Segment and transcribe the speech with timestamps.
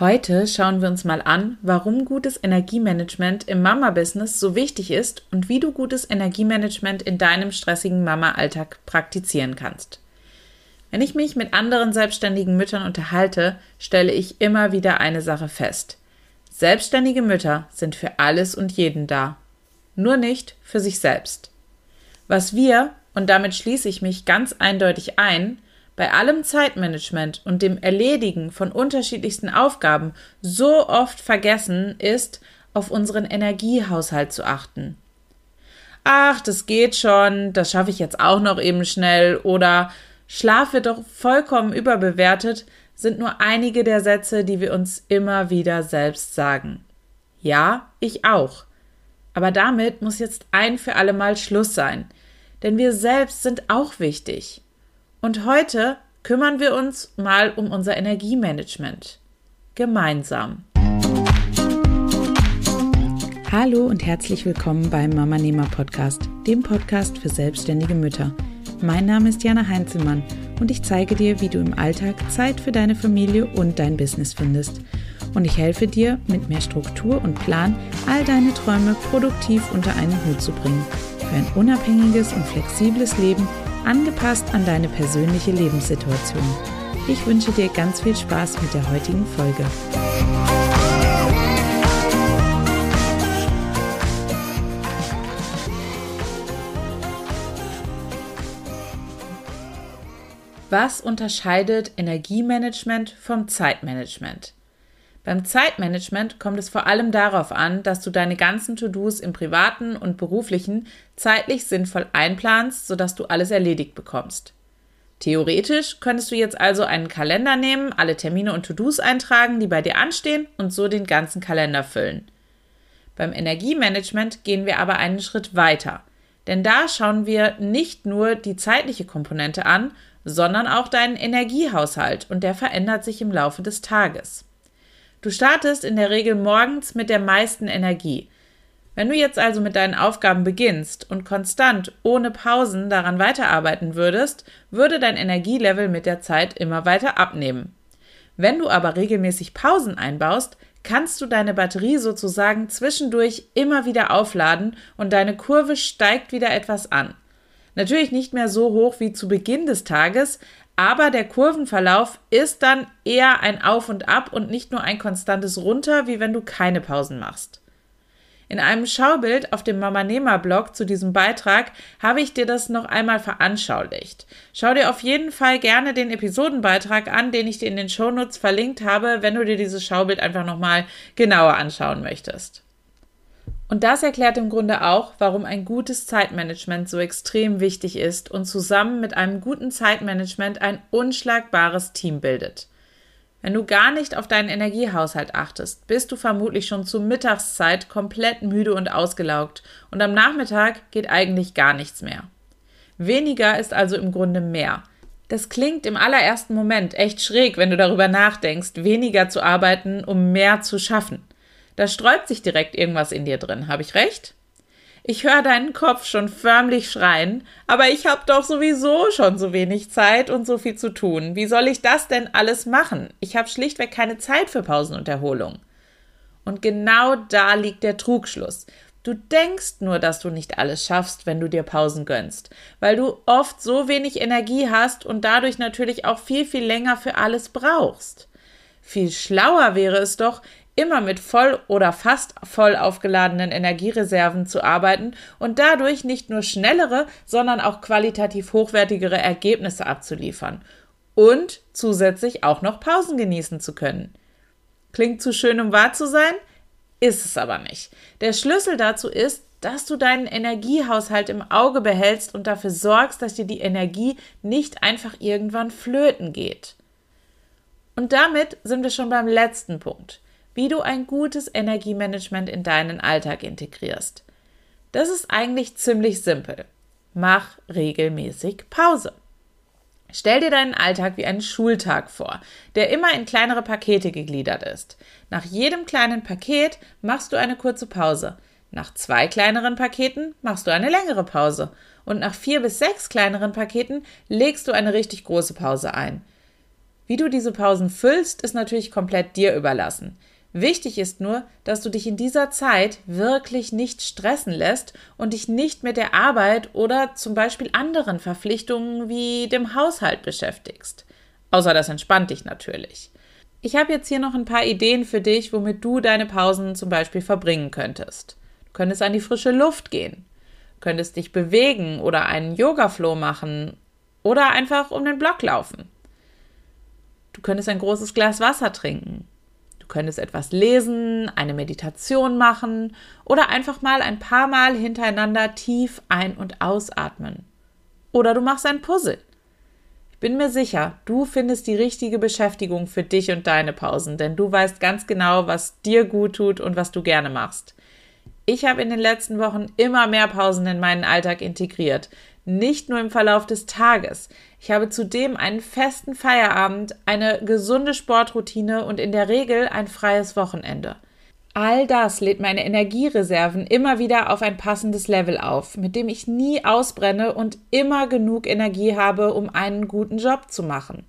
[0.00, 5.48] Heute schauen wir uns mal an, warum gutes Energiemanagement im Mama-Business so wichtig ist und
[5.48, 9.98] wie du gutes Energiemanagement in deinem stressigen Mama-Alltag praktizieren kannst.
[10.92, 15.98] Wenn ich mich mit anderen selbstständigen Müttern unterhalte, stelle ich immer wieder eine Sache fest.
[16.48, 19.36] Selbstständige Mütter sind für alles und jeden da,
[19.96, 21.50] nur nicht für sich selbst.
[22.28, 25.58] Was wir, und damit schließe ich mich ganz eindeutig ein,
[25.98, 32.40] bei allem Zeitmanagement und dem Erledigen von unterschiedlichsten Aufgaben so oft vergessen ist,
[32.72, 34.96] auf unseren Energiehaushalt zu achten.
[36.04, 39.90] Ach, das geht schon, das schaffe ich jetzt auch noch eben schnell oder
[40.28, 45.82] Schlaf wird doch vollkommen überbewertet, sind nur einige der Sätze, die wir uns immer wieder
[45.82, 46.84] selbst sagen.
[47.40, 48.66] Ja, ich auch.
[49.34, 52.06] Aber damit muss jetzt ein für alle Mal Schluss sein.
[52.62, 54.62] Denn wir selbst sind auch wichtig.
[55.20, 59.18] Und heute kümmern wir uns mal um unser Energiemanagement.
[59.74, 60.64] Gemeinsam.
[63.50, 68.32] Hallo und herzlich willkommen beim Mama Nehmer Podcast, dem Podcast für selbstständige Mütter.
[68.80, 70.22] Mein Name ist Jana Heinzelmann
[70.60, 74.34] und ich zeige dir, wie du im Alltag Zeit für deine Familie und dein Business
[74.34, 74.82] findest.
[75.34, 80.16] Und ich helfe dir, mit mehr Struktur und Plan all deine Träume produktiv unter einen
[80.26, 80.86] Hut zu bringen.
[81.18, 83.48] Für ein unabhängiges und flexibles Leben
[83.88, 86.44] angepasst an deine persönliche Lebenssituation.
[87.08, 89.64] Ich wünsche dir ganz viel Spaß mit der heutigen Folge.
[100.68, 104.52] Was unterscheidet Energiemanagement vom Zeitmanagement?
[105.28, 109.94] Beim Zeitmanagement kommt es vor allem darauf an, dass du deine ganzen To-Dos im privaten
[109.94, 114.54] und beruflichen zeitlich sinnvoll einplanst, sodass du alles erledigt bekommst.
[115.18, 119.82] Theoretisch könntest du jetzt also einen Kalender nehmen, alle Termine und To-Dos eintragen, die bei
[119.82, 122.30] dir anstehen und so den ganzen Kalender füllen.
[123.14, 126.00] Beim Energiemanagement gehen wir aber einen Schritt weiter,
[126.46, 129.92] denn da schauen wir nicht nur die zeitliche Komponente an,
[130.24, 134.47] sondern auch deinen Energiehaushalt und der verändert sich im Laufe des Tages.
[135.20, 138.28] Du startest in der Regel morgens mit der meisten Energie.
[138.94, 144.44] Wenn du jetzt also mit deinen Aufgaben beginnst und konstant ohne Pausen daran weiterarbeiten würdest,
[144.70, 147.74] würde dein Energielevel mit der Zeit immer weiter abnehmen.
[148.36, 154.76] Wenn du aber regelmäßig Pausen einbaust, kannst du deine Batterie sozusagen zwischendurch immer wieder aufladen
[154.96, 157.14] und deine Kurve steigt wieder etwas an.
[157.74, 160.38] Natürlich nicht mehr so hoch wie zu Beginn des Tages,
[160.78, 165.58] aber der Kurvenverlauf ist dann eher ein Auf und Ab und nicht nur ein konstantes
[165.58, 167.60] Runter, wie wenn du keine Pausen machst.
[168.48, 173.18] In einem Schaubild auf dem Mamanema-Blog zu diesem Beitrag habe ich dir das noch einmal
[173.18, 174.28] veranschaulicht.
[174.52, 178.38] Schau dir auf jeden Fall gerne den Episodenbeitrag an, den ich dir in den Shownotes
[178.38, 180.84] verlinkt habe, wenn du dir dieses Schaubild einfach nochmal
[181.16, 182.62] genauer anschauen möchtest.
[183.68, 188.46] Und das erklärt im Grunde auch, warum ein gutes Zeitmanagement so extrem wichtig ist und
[188.46, 192.68] zusammen mit einem guten Zeitmanagement ein unschlagbares Team bildet.
[193.42, 198.42] Wenn du gar nicht auf deinen Energiehaushalt achtest, bist du vermutlich schon zur Mittagszeit komplett
[198.42, 202.24] müde und ausgelaugt und am Nachmittag geht eigentlich gar nichts mehr.
[202.96, 204.82] Weniger ist also im Grunde mehr.
[205.28, 210.32] Das klingt im allerersten Moment echt schräg, wenn du darüber nachdenkst, weniger zu arbeiten, um
[210.32, 211.22] mehr zu schaffen.
[211.78, 213.68] Da sträubt sich direkt irgendwas in dir drin.
[213.68, 214.34] Habe ich recht?
[215.04, 219.88] Ich höre deinen Kopf schon förmlich schreien, aber ich habe doch sowieso schon so wenig
[219.88, 221.36] Zeit und so viel zu tun.
[221.36, 223.10] Wie soll ich das denn alles machen?
[223.20, 225.60] Ich habe schlichtweg keine Zeit für Pausen und Erholung.
[226.44, 228.66] Und genau da liegt der Trugschluss.
[229.04, 232.50] Du denkst nur, dass du nicht alles schaffst, wenn du dir Pausen gönnst,
[232.80, 237.14] weil du oft so wenig Energie hast und dadurch natürlich auch viel, viel länger für
[237.14, 238.28] alles brauchst.
[238.82, 240.42] Viel schlauer wäre es doch,
[240.78, 247.06] immer mit voll oder fast voll aufgeladenen Energiereserven zu arbeiten und dadurch nicht nur schnellere,
[247.26, 250.62] sondern auch qualitativ hochwertigere Ergebnisse abzuliefern
[251.16, 254.14] und zusätzlich auch noch Pausen genießen zu können.
[254.92, 256.34] Klingt zu schön, um wahr zu sein?
[257.00, 257.90] Ist es aber nicht.
[258.20, 263.34] Der Schlüssel dazu ist, dass du deinen Energiehaushalt im Auge behältst und dafür sorgst, dass
[263.34, 266.76] dir die Energie nicht einfach irgendwann flöten geht.
[267.96, 270.20] Und damit sind wir schon beim letzten Punkt
[270.58, 274.24] wie du ein gutes Energiemanagement in deinen Alltag integrierst.
[274.90, 276.64] Das ist eigentlich ziemlich simpel.
[277.14, 279.12] Mach regelmäßig Pause.
[280.10, 282.40] Stell dir deinen Alltag wie einen Schultag vor,
[282.74, 284.96] der immer in kleinere Pakete gegliedert ist.
[285.30, 288.36] Nach jedem kleinen Paket machst du eine kurze Pause.
[288.72, 291.70] Nach zwei kleineren Paketen machst du eine längere Pause.
[292.04, 296.20] Und nach vier bis sechs kleineren Paketen legst du eine richtig große Pause ein.
[297.06, 300.18] Wie du diese Pausen füllst, ist natürlich komplett dir überlassen.
[300.52, 305.46] Wichtig ist nur, dass du dich in dieser Zeit wirklich nicht stressen lässt und dich
[305.46, 311.04] nicht mit der Arbeit oder zum Beispiel anderen Verpflichtungen wie dem Haushalt beschäftigst.
[311.50, 313.10] Außer das entspannt dich natürlich.
[313.60, 316.88] Ich habe jetzt hier noch ein paar Ideen für dich, womit du deine Pausen zum
[316.88, 318.36] Beispiel verbringen könntest.
[318.66, 320.24] Du könntest an die frische Luft gehen,
[320.80, 323.76] könntest dich bewegen oder einen Yoga-Flow machen
[324.22, 325.90] oder einfach um den Block laufen.
[327.32, 329.26] Du könntest ein großes Glas Wasser trinken.
[329.88, 332.94] Könntest etwas lesen, eine Meditation machen
[333.24, 337.44] oder einfach mal ein paar Mal hintereinander tief ein- und ausatmen.
[338.12, 339.18] Oder du machst ein Puzzle.
[340.20, 344.50] Bin mir sicher, du findest die richtige Beschäftigung für dich und deine Pausen, denn du
[344.50, 347.74] weißt ganz genau, was dir gut tut und was du gerne machst.
[348.44, 352.08] Ich habe in den letzten Wochen immer mehr Pausen in meinen Alltag integriert,
[352.48, 354.28] nicht nur im Verlauf des Tages.
[354.60, 360.34] Ich habe zudem einen festen Feierabend, eine gesunde Sportroutine und in der Regel ein freies
[360.34, 360.96] Wochenende.
[361.54, 366.26] All das lädt meine Energiereserven immer wieder auf ein passendes Level auf, mit dem ich
[366.26, 371.04] nie ausbrenne und immer genug Energie habe, um einen guten Job zu machen.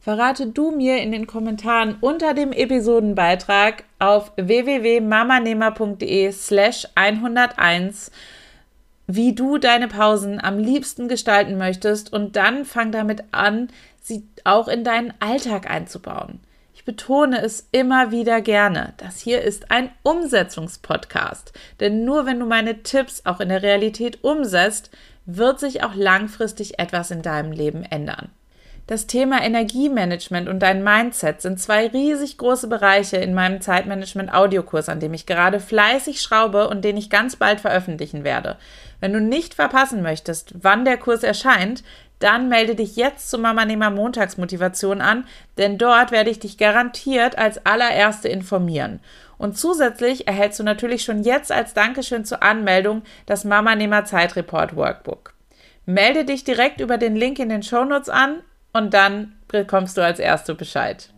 [0.00, 8.10] Verrate du mir in den Kommentaren unter dem Episodenbeitrag auf www.mamanehmer.de slash 101,
[9.06, 13.68] wie du deine Pausen am liebsten gestalten möchtest und dann fang damit an,
[14.00, 16.40] sie auch in deinen Alltag einzubauen.
[16.74, 18.94] Ich betone es immer wieder gerne.
[18.96, 21.52] Das hier ist ein Umsetzungspodcast.
[21.78, 24.90] Denn nur wenn du meine Tipps auch in der Realität umsetzt,
[25.24, 28.30] wird sich auch langfristig etwas in deinem Leben ändern.
[28.92, 35.00] Das Thema Energiemanagement und dein Mindset sind zwei riesig große Bereiche in meinem Zeitmanagement-Audiokurs, an
[35.00, 38.58] dem ich gerade fleißig schraube und den ich ganz bald veröffentlichen werde.
[39.00, 41.82] Wenn du nicht verpassen möchtest, wann der Kurs erscheint,
[42.18, 45.24] dann melde dich jetzt zur Mamanehmer Montagsmotivation an,
[45.56, 49.00] denn dort werde ich dich garantiert als allererste informieren.
[49.38, 55.32] Und zusätzlich erhältst du natürlich schon jetzt als Dankeschön zur Anmeldung das Mamanehmer Zeitreport Workbook.
[55.86, 60.18] Melde dich direkt über den Link in den Shownotes an und dann bekommst du als
[60.18, 61.12] Erste Bescheid.